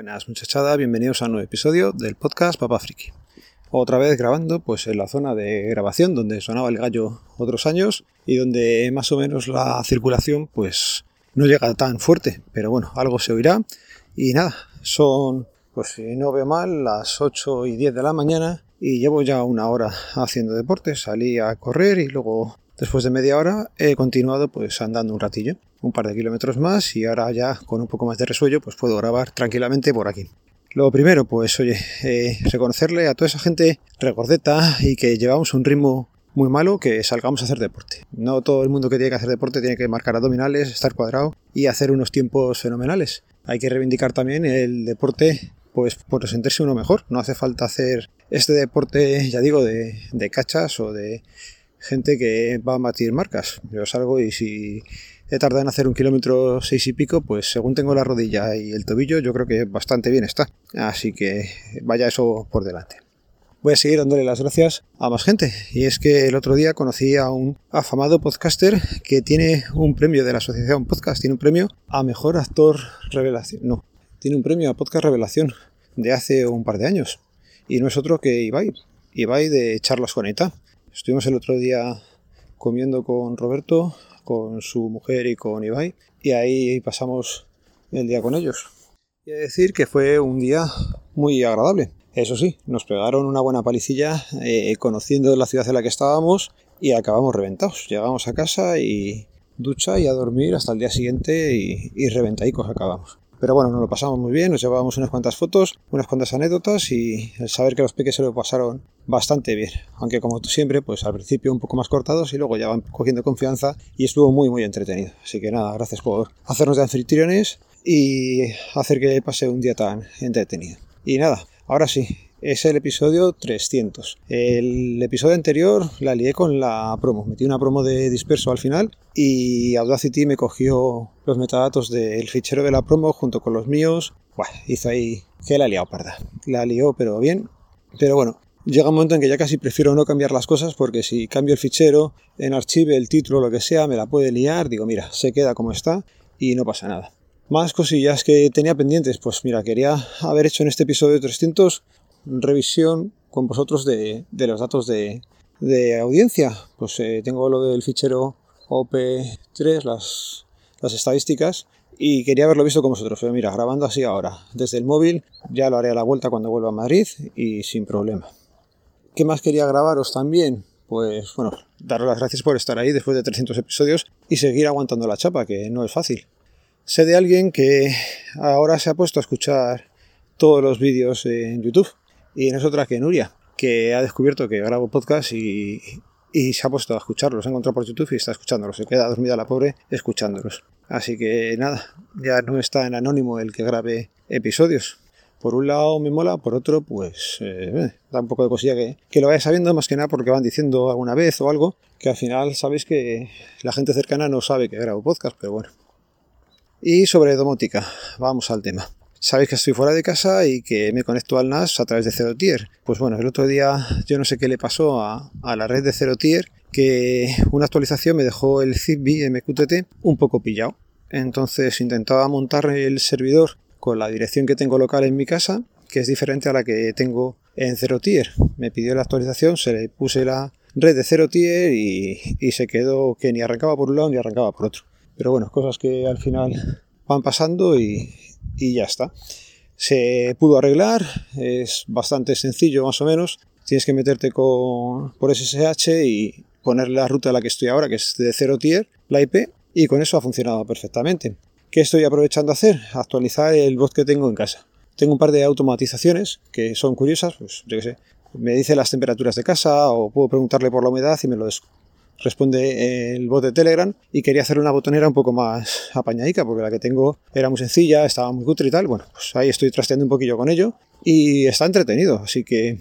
Buenas 0.00 0.28
muchachada, 0.28 0.78
bienvenidos 0.78 1.20
a 1.20 1.26
un 1.26 1.32
nuevo 1.32 1.44
episodio 1.44 1.92
del 1.92 2.14
podcast 2.14 2.58
Papa 2.58 2.78
Friki. 2.78 3.12
Otra 3.70 3.98
vez 3.98 4.16
grabando 4.16 4.60
pues 4.60 4.86
en 4.86 4.96
la 4.96 5.06
zona 5.06 5.34
de 5.34 5.64
grabación 5.68 6.14
donde 6.14 6.40
sonaba 6.40 6.70
el 6.70 6.78
gallo 6.78 7.20
otros 7.36 7.66
años 7.66 8.04
y 8.24 8.38
donde 8.38 8.90
más 8.94 9.12
o 9.12 9.18
menos 9.18 9.46
la 9.46 9.84
circulación 9.84 10.46
pues 10.46 11.04
no 11.34 11.44
llega 11.44 11.74
tan 11.74 12.00
fuerte, 12.00 12.40
pero 12.54 12.70
bueno, 12.70 12.90
algo 12.96 13.18
se 13.18 13.34
oirá 13.34 13.60
y 14.16 14.32
nada, 14.32 14.56
son 14.80 15.46
pues 15.74 15.88
si 15.88 16.16
no 16.16 16.32
veo 16.32 16.46
mal 16.46 16.82
las 16.82 17.20
8 17.20 17.66
y 17.66 17.76
10 17.76 17.94
de 17.94 18.02
la 18.02 18.14
mañana 18.14 18.64
y 18.80 19.00
llevo 19.00 19.20
ya 19.20 19.42
una 19.42 19.68
hora 19.68 19.90
haciendo 20.14 20.54
deporte, 20.54 20.96
salí 20.96 21.38
a 21.38 21.54
correr 21.56 21.98
y 21.98 22.08
luego 22.08 22.58
después 22.80 23.04
de 23.04 23.10
media 23.10 23.36
hora 23.36 23.70
he 23.78 23.94
continuado 23.94 24.48
pues 24.48 24.80
andando 24.80 25.14
un 25.14 25.20
ratillo 25.20 25.56
un 25.82 25.92
par 25.92 26.06
de 26.06 26.14
kilómetros 26.14 26.56
más 26.56 26.96
y 26.96 27.04
ahora 27.04 27.30
ya 27.30 27.54
con 27.66 27.80
un 27.80 27.86
poco 27.86 28.06
más 28.06 28.18
de 28.18 28.26
resuello 28.26 28.60
pues 28.60 28.76
puedo 28.76 28.96
grabar 28.96 29.30
tranquilamente 29.30 29.94
por 29.94 30.08
aquí. 30.08 30.28
Lo 30.72 30.90
primero, 30.92 31.24
pues 31.24 31.58
oye, 31.58 31.76
eh, 32.04 32.38
reconocerle 32.44 33.08
a 33.08 33.14
toda 33.14 33.26
esa 33.26 33.38
gente 33.38 33.80
regordeta 33.98 34.76
y 34.80 34.94
que 34.94 35.18
llevamos 35.18 35.52
un 35.52 35.64
ritmo 35.64 36.08
muy 36.34 36.48
malo 36.48 36.78
que 36.78 37.02
salgamos 37.02 37.42
a 37.42 37.46
hacer 37.46 37.58
deporte. 37.58 38.04
No 38.12 38.40
todo 38.42 38.62
el 38.62 38.68
mundo 38.68 38.88
que 38.88 38.96
tiene 38.96 39.10
que 39.10 39.16
hacer 39.16 39.28
deporte 39.28 39.60
tiene 39.60 39.76
que 39.76 39.88
marcar 39.88 40.14
abdominales, 40.14 40.70
estar 40.70 40.94
cuadrado 40.94 41.34
y 41.54 41.66
hacer 41.66 41.90
unos 41.90 42.12
tiempos 42.12 42.60
fenomenales. 42.60 43.24
Hay 43.44 43.58
que 43.58 43.68
reivindicar 43.68 44.12
también 44.12 44.44
el 44.44 44.84
deporte 44.84 45.52
pues 45.72 45.96
por 45.96 46.28
sentirse 46.28 46.62
uno 46.62 46.74
mejor. 46.74 47.04
No 47.08 47.18
hace 47.18 47.34
falta 47.34 47.64
hacer 47.64 48.10
este 48.30 48.52
deporte, 48.52 49.28
ya 49.28 49.40
digo, 49.40 49.64
de, 49.64 50.00
de 50.12 50.30
cachas 50.30 50.78
o 50.78 50.92
de 50.92 51.22
gente 51.80 52.18
que 52.18 52.58
va 52.58 52.74
a 52.74 52.78
batir 52.78 53.12
marcas. 53.12 53.60
Yo 53.72 53.84
salgo 53.86 54.20
y 54.20 54.30
si 54.30 54.82
he 55.28 55.38
tardado 55.38 55.62
en 55.62 55.68
hacer 55.68 55.88
un 55.88 55.94
kilómetro 55.94 56.60
seis 56.60 56.86
y 56.86 56.92
pico, 56.92 57.20
pues 57.22 57.50
según 57.50 57.74
tengo 57.74 57.94
la 57.94 58.04
rodilla 58.04 58.54
y 58.56 58.72
el 58.72 58.84
tobillo, 58.84 59.18
yo 59.18 59.32
creo 59.32 59.46
que 59.46 59.64
bastante 59.64 60.10
bien 60.10 60.24
está. 60.24 60.48
Así 60.74 61.12
que 61.12 61.50
vaya 61.82 62.08
eso 62.08 62.46
por 62.50 62.64
delante. 62.64 62.96
Voy 63.62 63.74
a 63.74 63.76
seguir 63.76 63.98
dándole 63.98 64.24
las 64.24 64.40
gracias 64.40 64.84
a 64.98 65.10
más 65.10 65.22
gente. 65.22 65.52
Y 65.72 65.84
es 65.84 65.98
que 65.98 66.26
el 66.26 66.34
otro 66.34 66.54
día 66.54 66.72
conocí 66.72 67.16
a 67.16 67.30
un 67.30 67.58
afamado 67.70 68.18
podcaster 68.18 68.80
que 69.04 69.20
tiene 69.20 69.64
un 69.74 69.94
premio 69.94 70.24
de 70.24 70.32
la 70.32 70.38
Asociación 70.38 70.86
Podcast, 70.86 71.20
tiene 71.20 71.34
un 71.34 71.38
premio 71.38 71.68
a 71.86 72.02
Mejor 72.02 72.38
Actor 72.38 72.80
Revelación. 73.10 73.60
No, 73.64 73.84
tiene 74.18 74.38
un 74.38 74.42
premio 74.42 74.70
a 74.70 74.74
Podcast 74.74 75.04
Revelación 75.04 75.52
de 75.96 76.12
hace 76.12 76.46
un 76.46 76.64
par 76.64 76.78
de 76.78 76.86
años. 76.86 77.20
Y 77.68 77.80
no 77.80 77.88
es 77.88 77.98
otro 77.98 78.18
que 78.18 78.40
Ibai. 78.40 78.72
Ibai 79.12 79.50
de 79.50 79.78
Charlas 79.80 80.14
con 80.14 80.24
Eta. 80.24 80.54
Estuvimos 80.92 81.24
el 81.26 81.34
otro 81.34 81.56
día 81.56 82.02
comiendo 82.58 83.04
con 83.04 83.36
Roberto, 83.36 83.94
con 84.24 84.60
su 84.60 84.88
mujer 84.88 85.26
y 85.28 85.36
con 85.36 85.62
Ibai, 85.62 85.94
y 86.20 86.32
ahí 86.32 86.80
pasamos 86.80 87.46
el 87.92 88.08
día 88.08 88.20
con 88.20 88.34
ellos. 88.34 88.66
Y 89.24 89.30
decir 89.30 89.72
que 89.72 89.86
fue 89.86 90.18
un 90.18 90.40
día 90.40 90.64
muy 91.14 91.44
agradable. 91.44 91.92
Eso 92.12 92.36
sí, 92.36 92.58
nos 92.66 92.84
pegaron 92.84 93.26
una 93.26 93.40
buena 93.40 93.62
palicilla 93.62 94.26
eh, 94.42 94.74
conociendo 94.80 95.36
la 95.36 95.46
ciudad 95.46 95.68
en 95.68 95.74
la 95.74 95.82
que 95.82 95.88
estábamos 95.88 96.50
y 96.80 96.90
acabamos 96.90 97.36
reventados. 97.36 97.86
Llegamos 97.88 98.26
a 98.26 98.34
casa 98.34 98.78
y 98.78 99.28
ducha 99.58 100.00
y 100.00 100.08
a 100.08 100.12
dormir 100.12 100.56
hasta 100.56 100.72
el 100.72 100.80
día 100.80 100.90
siguiente 100.90 101.54
y, 101.54 101.92
y 101.94 102.08
acabamos. 102.08 103.19
Pero 103.40 103.54
bueno, 103.54 103.70
nos 103.70 103.80
lo 103.80 103.88
pasamos 103.88 104.18
muy 104.18 104.32
bien, 104.32 104.52
nos 104.52 104.60
llevábamos 104.60 104.98
unas 104.98 105.08
cuantas 105.08 105.36
fotos, 105.36 105.78
unas 105.90 106.06
cuantas 106.06 106.34
anécdotas 106.34 106.92
y 106.92 107.32
el 107.38 107.48
saber 107.48 107.74
que 107.74 107.82
los 107.82 107.94
peques 107.94 108.14
se 108.14 108.22
lo 108.22 108.34
pasaron 108.34 108.82
bastante 109.06 109.54
bien. 109.54 109.70
Aunque 109.96 110.20
como 110.20 110.40
siempre, 110.44 110.82
pues 110.82 111.04
al 111.04 111.14
principio 111.14 111.50
un 111.50 111.58
poco 111.58 111.76
más 111.76 111.88
cortados 111.88 112.32
y 112.34 112.38
luego 112.38 112.58
ya 112.58 112.68
van 112.68 112.82
cogiendo 112.82 113.22
confianza 113.22 113.76
y 113.96 114.04
estuvo 114.04 114.30
muy 114.30 114.50
muy 114.50 114.62
entretenido. 114.62 115.12
Así 115.24 115.40
que 115.40 115.50
nada, 115.50 115.72
gracias 115.72 116.02
por 116.02 116.28
hacernos 116.44 116.76
de 116.76 116.82
anfitriones 116.82 117.58
y 117.84 118.42
hacer 118.74 119.00
que 119.00 119.22
pase 119.22 119.48
un 119.48 119.60
día 119.60 119.74
tan 119.74 120.02
entretenido. 120.20 120.78
Y 121.04 121.16
nada, 121.16 121.46
ahora 121.66 121.88
sí, 121.88 122.06
es 122.42 122.64
el 122.64 122.76
episodio 122.76 123.32
300. 123.32 124.18
El 124.28 125.02
episodio 125.02 125.34
anterior 125.34 125.90
la 126.00 126.14
lié 126.14 126.32
con 126.32 126.58
la 126.58 126.96
promo. 127.00 127.24
Metí 127.26 127.44
una 127.44 127.58
promo 127.58 127.82
de 127.82 128.10
disperso 128.10 128.50
al 128.50 128.58
final 128.58 128.90
y 129.14 129.76
Audacity 129.76 130.26
me 130.26 130.36
cogió 130.36 131.10
los 131.26 131.38
metadatos 131.38 131.90
del 131.90 132.28
fichero 132.28 132.62
de 132.62 132.70
la 132.70 132.82
promo 132.82 133.12
junto 133.12 133.40
con 133.40 133.52
los 133.52 133.66
míos. 133.66 134.14
Bueno, 134.36 134.52
hizo 134.66 134.88
ahí 134.88 135.22
que 135.46 135.58
la 135.58 135.68
liado 135.68 135.86
parda. 135.86 136.16
La 136.46 136.64
lió, 136.64 136.94
pero 136.94 137.18
bien. 137.18 137.48
Pero 137.98 138.14
bueno, 138.14 138.40
llega 138.64 138.88
un 138.88 138.94
momento 138.94 139.14
en 139.14 139.20
que 139.20 139.28
ya 139.28 139.36
casi 139.36 139.58
prefiero 139.58 139.94
no 139.94 140.04
cambiar 140.04 140.32
las 140.32 140.46
cosas 140.46 140.74
porque 140.74 141.02
si 141.02 141.28
cambio 141.28 141.52
el 141.52 141.58
fichero 141.58 142.14
en 142.38 142.54
archivo, 142.54 142.92
el 142.92 143.08
título, 143.08 143.40
lo 143.40 143.50
que 143.50 143.60
sea, 143.60 143.86
me 143.86 143.96
la 143.96 144.06
puede 144.06 144.32
liar. 144.32 144.68
Digo, 144.68 144.86
mira, 144.86 145.10
se 145.12 145.32
queda 145.32 145.54
como 145.54 145.72
está 145.72 146.04
y 146.38 146.54
no 146.54 146.64
pasa 146.64 146.88
nada. 146.88 147.12
Más 147.50 147.72
cosillas 147.72 148.22
que 148.22 148.48
tenía 148.54 148.76
pendientes, 148.76 149.18
pues 149.18 149.40
mira, 149.44 149.64
quería 149.64 149.96
haber 150.20 150.46
hecho 150.46 150.62
en 150.62 150.68
este 150.68 150.84
episodio 150.84 151.18
300 151.18 151.82
revisión 152.24 153.12
con 153.30 153.46
vosotros 153.46 153.84
de, 153.84 154.24
los 154.32 154.60
datos 154.60 154.86
de, 154.86 155.22
audiencia. 156.00 156.56
Pues 156.76 156.98
eh, 157.00 157.22
tengo 157.24 157.48
lo 157.48 157.62
del 157.62 157.82
fichero 157.82 158.36
OP3, 158.68 159.84
las, 159.84 160.46
las 160.80 160.92
estadísticas, 160.92 161.66
y 161.98 162.24
quería 162.24 162.44
haberlo 162.44 162.64
visto 162.64 162.82
con 162.82 162.90
vosotros. 162.90 163.18
Pero 163.20 163.32
mira, 163.32 163.50
grabando 163.52 163.86
así 163.86 164.02
ahora, 164.02 164.38
desde 164.54 164.78
el 164.78 164.84
móvil, 164.84 165.24
ya 165.50 165.70
lo 165.70 165.76
haré 165.76 165.90
a 165.90 165.94
la 165.94 166.02
vuelta 166.02 166.30
cuando 166.30 166.50
vuelva 166.50 166.68
a 166.68 166.72
Madrid 166.72 167.06
y 167.34 167.62
sin 167.62 167.86
problema. 167.86 168.26
¿Qué 169.14 169.24
más 169.24 169.40
quería 169.40 169.66
grabaros 169.66 170.12
también? 170.12 170.64
Pues 170.88 171.34
bueno, 171.36 171.52
daros 171.78 172.08
las 172.08 172.18
gracias 172.18 172.42
por 172.42 172.56
estar 172.56 172.78
ahí 172.78 172.90
después 172.90 173.16
de 173.16 173.22
300 173.22 173.56
episodios 173.58 174.06
y 174.28 174.38
seguir 174.38 174.66
aguantando 174.66 175.06
la 175.06 175.16
chapa, 175.16 175.46
que 175.46 175.70
no 175.70 175.84
es 175.84 175.92
fácil. 175.92 176.26
Sé 176.84 177.04
de 177.04 177.14
alguien 177.14 177.52
que 177.52 177.92
ahora 178.40 178.78
se 178.78 178.90
ha 178.90 178.94
puesto 178.94 179.20
a 179.20 179.22
escuchar 179.22 179.90
todos 180.36 180.62
los 180.62 180.78
vídeos 180.78 181.26
en 181.26 181.62
YouTube 181.62 181.86
y 182.34 182.50
no 182.50 182.58
es 182.58 182.64
otra 182.64 182.86
que 182.86 183.00
Nuria, 183.00 183.34
que 183.56 183.94
ha 183.94 184.02
descubierto 184.02 184.48
que 184.48 184.60
grabo 184.60 184.88
podcast 184.88 185.32
y, 185.32 185.80
se 186.32 186.66
ha 186.66 186.70
puesto 186.70 186.94
a 186.94 186.98
escucharlos. 186.98 187.46
Ha 187.46 187.50
encontrado 187.50 187.74
por 187.74 187.84
YouTube 187.84 188.08
y 188.12 188.16
está 188.16 188.32
escuchándolos. 188.32 188.76
Se 188.76 188.86
queda 188.86 189.08
dormida 189.08 189.36
la 189.36 189.46
pobre 189.46 189.74
escuchándolos. 189.90 190.64
Así 190.88 191.18
que 191.18 191.56
nada, 191.58 191.84
ya 192.22 192.40
no 192.42 192.58
está 192.58 192.86
en 192.86 192.94
anónimo 192.94 193.38
el 193.40 193.52
que 193.52 193.64
grabe 193.64 194.10
episodios. 194.28 194.98
Por 195.40 195.54
un 195.54 195.66
lado 195.66 195.98
me 196.00 196.10
mola, 196.10 196.36
por 196.36 196.54
otro, 196.54 196.82
pues 196.82 197.38
eh, 197.40 197.94
da 198.10 198.20
un 198.20 198.28
poco 198.28 198.44
de 198.44 198.48
cosilla 198.48 198.74
que, 198.74 198.98
que 199.10 199.20
lo 199.20 199.28
vaya 199.28 199.40
sabiendo, 199.40 199.72
más 199.72 199.88
que 199.88 199.96
nada 199.96 200.08
porque 200.08 200.30
van 200.30 200.42
diciendo 200.42 200.90
alguna 200.90 201.14
vez 201.14 201.40
o 201.40 201.48
algo, 201.48 201.76
que 201.98 202.10
al 202.10 202.16
final 202.16 202.54
sabéis 202.54 202.84
que 202.84 203.30
la 203.62 203.72
gente 203.72 203.94
cercana 203.94 204.28
no 204.28 204.40
sabe 204.40 204.68
que 204.68 204.76
grabo 204.76 205.02
podcast, 205.02 205.36
pero 205.40 205.52
bueno. 205.52 205.70
Y 206.82 207.06
sobre 207.06 207.36
domótica, 207.36 207.86
vamos 208.18 208.50
al 208.50 208.62
tema. 208.62 208.88
Sabéis 209.22 209.50
que 209.50 209.56
estoy 209.56 209.74
fuera 209.74 209.92
de 209.92 210.02
casa 210.02 210.46
y 210.46 210.62
que 210.62 210.94
me 210.94 211.04
conecto 211.04 211.36
al 211.36 211.50
NAS 211.50 211.78
a 211.78 211.84
través 211.84 212.06
de 212.06 212.10
Zero 212.10 212.34
Tier. 212.34 212.68
Pues 212.84 212.98
bueno, 212.98 213.18
el 213.18 213.26
otro 213.26 213.46
día 213.46 213.86
yo 214.06 214.16
no 214.16 214.24
sé 214.24 214.38
qué 214.38 214.48
le 214.48 214.56
pasó 214.56 215.02
a, 215.02 215.30
la 215.42 215.66
red 215.66 215.84
de 215.84 215.92
Zero 215.92 216.16
Tier, 216.16 216.46
que 216.72 217.28
una 217.52 217.66
actualización 217.66 218.16
me 218.16 218.24
dejó 218.24 218.62
el 218.62 218.76
Zigbee 218.76 219.28
MQTT 219.28 219.86
un 220.00 220.16
poco 220.16 220.40
pillado. 220.40 220.74
Entonces 221.10 221.82
intentaba 221.82 222.28
montar 222.28 222.64
el 222.70 222.98
servidor 222.98 223.58
con 223.78 223.98
la 223.98 224.08
dirección 224.08 224.46
que 224.46 224.56
tengo 224.56 224.78
local 224.78 225.04
en 225.04 225.16
mi 225.16 225.26
casa, 225.26 225.64
que 225.90 226.00
es 226.00 226.06
diferente 226.06 226.48
a 226.48 226.54
la 226.54 226.64
que 226.64 226.94
tengo 226.94 227.36
en 227.56 227.76
Zero 227.76 228.00
Tier. 228.00 228.30
Me 228.56 228.70
pidió 228.70 228.94
la 228.94 229.02
actualización, 229.02 229.58
se 229.58 229.74
le 229.74 229.90
puse 229.90 230.24
la 230.24 230.54
red 230.74 230.96
de 230.96 231.04
Zero 231.04 231.28
Tier 231.28 231.74
y, 231.74 232.38
y 232.38 232.52
se 232.52 232.66
quedó 232.66 233.18
que 233.20 233.34
ni 233.34 233.42
arrancaba 233.42 233.76
por 233.76 233.90
un 233.90 233.96
lado 233.96 234.08
ni 234.08 234.16
arrancaba 234.16 234.50
por 234.52 234.64
otro. 234.64 234.84
Pero 235.18 235.30
bueno, 235.30 235.50
cosas 235.50 235.76
que 235.76 236.06
al 236.06 236.16
final 236.16 236.80
van 237.10 237.22
pasando 237.22 237.78
y, 237.78 238.14
ya 238.56 238.84
está. 238.84 239.12
Se 239.74 240.36
pudo 240.38 240.58
arreglar, 240.58 241.04
es 241.36 241.84
bastante 241.88 242.36
sencillo 242.36 242.84
más 242.84 243.00
o 243.00 243.04
menos. 243.04 243.40
Tienes 243.66 243.84
que 243.84 243.92
meterte 243.92 244.30
con, 244.30 245.12
por 245.14 245.34
SSH 245.34 246.04
y 246.04 246.44
ponerle 246.62 246.94
la 246.94 247.08
ruta 247.08 247.30
a 247.30 247.32
la 247.32 247.40
que 247.40 247.48
estoy 247.48 247.68
ahora, 247.68 247.88
que 247.88 247.96
es 247.96 248.14
de 248.16 248.32
0 248.32 248.58
tier, 248.58 248.88
la 249.08 249.20
IP, 249.20 249.50
y 249.74 249.86
con 249.86 250.00
eso 250.02 250.16
ha 250.16 250.20
funcionado 250.20 250.64
perfectamente. 250.64 251.34
¿Qué 251.70 251.80
estoy 251.80 252.04
aprovechando 252.04 252.52
a 252.52 252.54
hacer? 252.54 252.80
Actualizar 252.92 253.54
el 253.54 253.76
bot 253.76 253.92
que 253.92 254.04
tengo 254.04 254.28
en 254.28 254.34
casa. 254.36 254.66
Tengo 254.96 255.12
un 255.12 255.18
par 255.18 255.32
de 255.32 255.42
automatizaciones 255.42 256.40
que 256.52 256.74
son 256.74 256.94
curiosas, 256.94 257.34
pues 257.38 257.64
yo 257.66 257.78
qué 257.78 257.82
sé. 257.82 257.96
Me 258.34 258.52
dice 258.54 258.76
las 258.76 258.90
temperaturas 258.90 259.34
de 259.34 259.42
casa 259.42 259.90
o 259.90 260.10
puedo 260.10 260.28
preguntarle 260.28 260.70
por 260.70 260.84
la 260.84 260.90
humedad 260.90 261.18
y 261.22 261.26
me 261.26 261.36
lo, 261.36 261.48
responde 262.22 263.16
el 263.16 263.28
bot 263.28 263.42
de 263.42 263.52
Telegram 263.52 263.92
y 264.12 264.22
quería 264.22 264.42
hacer 264.42 264.58
una 264.58 264.70
botonera 264.70 265.08
un 265.08 265.14
poco 265.14 265.32
más 265.32 265.90
apañadica 265.94 266.44
porque 266.44 266.62
la 266.62 266.70
que 266.70 266.78
tengo 266.78 267.18
era 267.34 267.48
muy 267.48 267.58
sencilla, 267.58 268.04
estaba 268.04 268.30
muy 268.32 268.44
cutre 268.44 268.68
y 268.68 268.70
tal. 268.70 268.86
Bueno, 268.86 269.04
pues 269.12 269.34
ahí 269.34 269.48
estoy 269.48 269.70
trasteando 269.70 270.04
un 270.04 270.08
poquillo 270.08 270.36
con 270.36 270.48
ello 270.48 270.74
y 271.04 271.46
está 271.46 271.66
entretenido, 271.66 272.20
así 272.22 272.44
que 272.44 272.78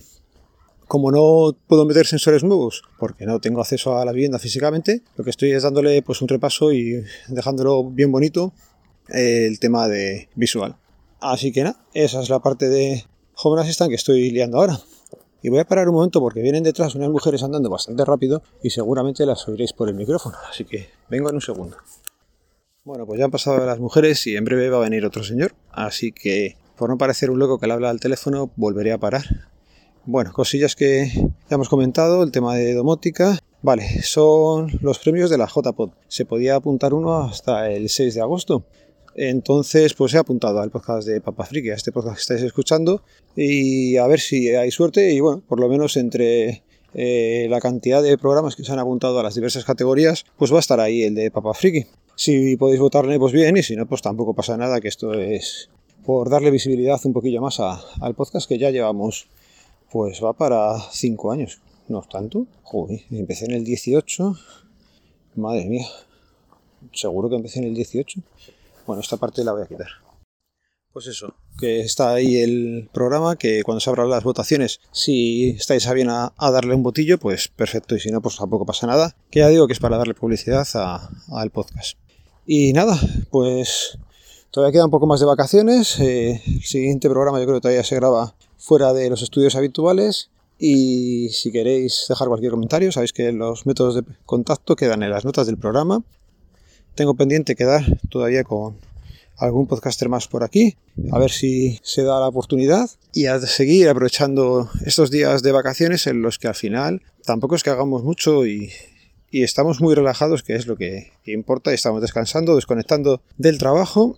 como 0.87 1.11
no 1.11 1.55
puedo 1.67 1.85
meter 1.85 2.07
sensores 2.07 2.43
nuevos 2.43 2.81
porque 2.97 3.25
no 3.25 3.39
tengo 3.39 3.61
acceso 3.61 3.97
a 3.97 4.05
la 4.05 4.11
vivienda 4.11 4.39
físicamente, 4.39 5.03
lo 5.15 5.23
que 5.23 5.29
estoy 5.29 5.51
es 5.51 5.63
dándole 5.63 6.01
pues 6.01 6.21
un 6.21 6.27
repaso 6.27 6.73
y 6.73 7.03
dejándolo 7.27 7.83
bien 7.91 8.11
bonito 8.11 8.53
el 9.07 9.59
tema 9.59 9.87
de 9.87 10.29
visual. 10.35 10.75
Así 11.21 11.51
que 11.51 11.63
nada, 11.63 11.85
esa 11.93 12.21
es 12.21 12.29
la 12.29 12.39
parte 12.39 12.69
de 12.69 13.03
Home 13.35 13.61
Assistant 13.61 13.89
que 13.89 13.95
estoy 13.95 14.31
liando 14.31 14.57
ahora. 14.57 14.79
Y 15.41 15.49
voy 15.49 15.59
a 15.59 15.65
parar 15.65 15.87
un 15.87 15.95
momento 15.95 16.19
porque 16.19 16.41
vienen 16.41 16.63
detrás 16.63 16.95
unas 16.95 17.09
mujeres 17.09 17.43
andando 17.43 17.69
bastante 17.69 18.03
rápido 18.03 18.41
y 18.61 18.71
seguramente 18.71 19.25
las 19.25 19.47
oiréis 19.47 19.73
por 19.73 19.87
el 19.89 19.95
micrófono. 19.95 20.37
Así 20.49 20.65
que 20.65 20.89
vengo 21.09 21.29
en 21.29 21.35
un 21.35 21.41
segundo. 21.41 21.77
Bueno, 22.83 23.05
pues 23.05 23.19
ya 23.19 23.25
han 23.25 23.31
pasado 23.31 23.65
las 23.65 23.79
mujeres 23.79 24.25
y 24.27 24.35
en 24.35 24.45
breve 24.45 24.69
va 24.69 24.77
a 24.77 24.81
venir 24.81 25.05
otro 25.05 25.23
señor. 25.23 25.53
Así 25.71 26.11
que 26.11 26.57
por 26.75 26.89
no 26.89 26.97
parecer 26.97 27.29
un 27.29 27.39
loco 27.39 27.59
que 27.59 27.67
le 27.67 27.73
habla 27.73 27.89
al 27.89 27.99
teléfono, 27.99 28.51
volveré 28.55 28.91
a 28.93 28.97
parar. 28.97 29.25
Bueno, 30.05 30.31
cosillas 30.33 30.75
que 30.75 31.11
ya 31.13 31.55
hemos 31.55 31.69
comentado, 31.69 32.23
el 32.23 32.31
tema 32.31 32.55
de 32.55 32.73
domótica. 32.73 33.37
Vale, 33.61 34.01
son 34.01 34.71
los 34.81 34.99
premios 34.99 35.29
de 35.29 35.37
la 35.37 35.47
JPod. 35.47 35.91
Se 36.07 36.25
podía 36.25 36.55
apuntar 36.55 36.93
uno 36.93 37.17
hasta 37.19 37.69
el 37.69 37.89
6 37.89 38.15
de 38.15 38.21
agosto. 38.21 38.65
Entonces, 39.21 39.95
pues 39.95 40.13
he 40.13 40.17
apuntado 40.17 40.61
al 40.61 40.71
podcast 40.71 41.05
de 41.05 41.19
Papa 41.19 41.43
Friki, 41.43 41.71
a 41.71 41.75
este 41.75 41.91
podcast 41.91 42.15
que 42.15 42.21
estáis 42.21 42.41
escuchando, 42.41 43.03
y 43.35 43.97
a 43.97 44.07
ver 44.07 44.21
si 44.21 44.47
hay 44.55 44.71
suerte. 44.71 45.11
Y 45.11 45.19
bueno, 45.19 45.43
por 45.45 45.59
lo 45.59 45.67
menos 45.67 45.97
entre 45.97 46.63
eh, 46.93 47.47
la 47.49 47.59
cantidad 47.59 48.01
de 48.01 48.17
programas 48.17 48.55
que 48.55 48.63
se 48.63 48.71
han 48.71 48.79
apuntado 48.79 49.19
a 49.19 49.23
las 49.23 49.35
diversas 49.35 49.65
categorías, 49.65 50.23
pues 50.37 50.53
va 50.53 50.55
a 50.55 50.61
estar 50.61 50.79
ahí 50.79 51.03
el 51.03 51.15
de 51.15 51.31
Papa 51.31 51.53
Friki. 51.53 51.85
Si 52.15 52.55
podéis 52.55 52.79
votarle, 52.79 53.19
pues 53.19 53.33
bien, 53.33 53.57
y 53.57 53.63
si 53.63 53.75
no, 53.75 53.85
pues 53.85 54.01
tampoco 54.01 54.33
pasa 54.33 54.55
nada, 54.55 54.79
que 54.79 54.87
esto 54.87 55.13
es 55.13 55.69
por 56.05 56.29
darle 56.29 56.49
visibilidad 56.49 56.97
un 57.03 57.11
poquillo 57.11 57.41
más 57.41 57.59
al 57.59 58.15
podcast 58.15 58.47
que 58.47 58.57
ya 58.57 58.71
llevamos, 58.71 59.27
pues 59.91 60.23
va 60.23 60.31
para 60.31 60.79
5 60.79 61.31
años, 61.33 61.59
no 61.89 62.03
tanto. 62.03 62.47
Joder, 62.63 63.01
empecé 63.11 63.43
en 63.43 63.51
el 63.51 63.65
18, 63.65 64.33
madre 65.35 65.65
mía, 65.65 65.87
seguro 66.93 67.29
que 67.29 67.35
empecé 67.35 67.59
en 67.59 67.65
el 67.65 67.75
18. 67.75 68.21
Bueno, 68.89 69.01
esta 69.03 69.17
parte 69.17 69.43
la 69.43 69.51
voy 69.51 69.61
a 69.61 69.67
quitar. 69.67 69.85
Pues 70.91 71.05
eso, 71.05 71.35
que 71.59 71.81
está 71.81 72.11
ahí 72.11 72.37
el 72.37 72.89
programa, 72.91 73.35
que 73.35 73.61
cuando 73.61 73.81
se 73.81 73.87
abran 73.87 74.09
las 74.09 74.23
votaciones, 74.23 74.79
si 74.91 75.51
estáis 75.51 75.85
a 75.85 75.93
bien 75.93 76.09
a, 76.09 76.33
darle 76.39 76.73
un 76.73 76.81
botillo, 76.81 77.19
pues 77.19 77.49
perfecto, 77.49 77.95
y 77.95 77.99
si 77.99 78.09
no, 78.09 78.19
pues 78.19 78.37
tampoco 78.37 78.65
pasa 78.65 78.87
nada. 78.87 79.15
Que 79.29 79.41
ya 79.41 79.47
digo 79.49 79.67
que 79.67 79.73
es 79.73 79.79
para 79.79 79.99
darle 79.99 80.15
publicidad 80.15 80.65
al 81.31 81.51
podcast. 81.51 81.99
Y 82.47 82.73
nada, 82.73 82.99
pues 83.29 83.99
todavía 84.49 84.71
queda 84.71 84.85
un 84.85 84.91
poco 84.91 85.05
más 85.05 85.19
de 85.19 85.27
vacaciones. 85.27 85.99
Eh, 85.99 86.41
el 86.47 86.63
siguiente 86.63 87.11
programa 87.11 87.37
yo 87.37 87.45
creo 87.45 87.57
que 87.57 87.61
todavía 87.61 87.83
se 87.83 87.93
graba 87.93 88.33
fuera 88.57 88.91
de 88.91 89.11
los 89.11 89.21
estudios 89.21 89.53
habituales. 89.53 90.31
Y 90.57 91.29
si 91.29 91.51
queréis 91.51 92.05
dejar 92.09 92.27
cualquier 92.27 92.53
comentario, 92.53 92.91
sabéis 92.91 93.13
que 93.13 93.31
los 93.33 93.67
métodos 93.67 93.93
de 93.93 94.03
contacto 94.25 94.75
quedan 94.75 95.03
en 95.03 95.11
las 95.11 95.25
notas 95.25 95.45
del 95.45 95.59
programa. 95.59 96.03
Tengo 96.95 97.13
pendiente 97.15 97.55
quedar 97.55 97.83
todavía 98.09 98.43
con 98.43 98.77
algún 99.39 99.67
podcaster 99.67 100.09
más 100.09 100.27
por 100.27 100.43
aquí, 100.43 100.75
a 101.11 101.19
ver 101.19 101.31
si 101.31 101.79
se 101.81 102.03
da 102.03 102.19
la 102.19 102.27
oportunidad 102.27 102.89
y 103.13 103.27
a 103.27 103.39
seguir 103.39 103.87
aprovechando 103.87 104.69
estos 104.85 105.11
días 105.11 105.41
de 105.41 105.51
vacaciones 105.51 106.07
en 106.07 106.21
los 106.21 106.37
que 106.37 106.49
al 106.49 106.55
final 106.55 107.01
tampoco 107.25 107.55
es 107.55 107.63
que 107.63 107.69
hagamos 107.69 108.03
mucho 108.03 108.45
y, 108.45 108.71
estamos 109.31 109.79
muy 109.79 109.95
relajados, 109.95 110.43
que 110.43 110.55
es 110.55 110.67
lo 110.67 110.75
que 110.75 111.11
importa, 111.25 111.71
y 111.71 111.75
estamos 111.75 112.01
descansando, 112.01 112.55
desconectando 112.55 113.21
del 113.37 113.59
trabajo. 113.59 114.17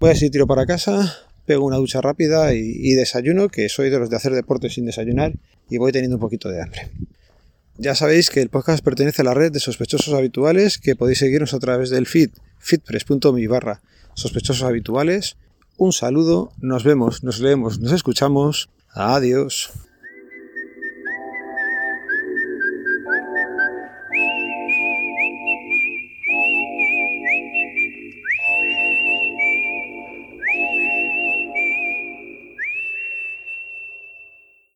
Voy 0.00 0.10
a 0.10 0.14
ir 0.14 0.30
tiro 0.30 0.46
para 0.46 0.64
casa, 0.64 1.14
pego 1.44 1.66
una 1.66 1.76
ducha 1.76 2.00
rápida 2.00 2.54
y, 2.54 2.60
y 2.60 2.94
desayuno, 2.94 3.48
que 3.48 3.68
soy 3.68 3.90
de 3.90 3.98
los 3.98 4.08
de 4.08 4.16
hacer 4.16 4.32
deporte 4.32 4.70
sin 4.70 4.86
desayunar 4.86 5.34
y 5.68 5.76
voy 5.76 5.92
teniendo 5.92 6.16
un 6.16 6.20
poquito 6.20 6.48
de 6.48 6.62
hambre. 6.62 6.90
Ya 7.78 7.94
sabéis 7.94 8.30
que 8.30 8.40
el 8.40 8.48
podcast 8.48 8.82
pertenece 8.82 9.20
a 9.22 9.24
la 9.24 9.34
red 9.34 9.52
de 9.52 9.60
sospechosos 9.60 10.14
habituales 10.14 10.78
que 10.78 10.96
podéis 10.96 11.18
seguirnos 11.18 11.52
a 11.52 11.58
través 11.58 11.90
del 11.90 12.06
feed 12.06 12.30
fitpress.me 12.58 13.46
barra 13.48 13.82
sospechosos 14.14 14.62
habituales. 14.62 15.36
Un 15.76 15.92
saludo, 15.92 16.52
nos 16.58 16.84
vemos, 16.84 17.22
nos 17.22 17.38
leemos, 17.38 17.78
nos 17.78 17.92
escuchamos. 17.92 18.70
Adiós. 18.88 19.70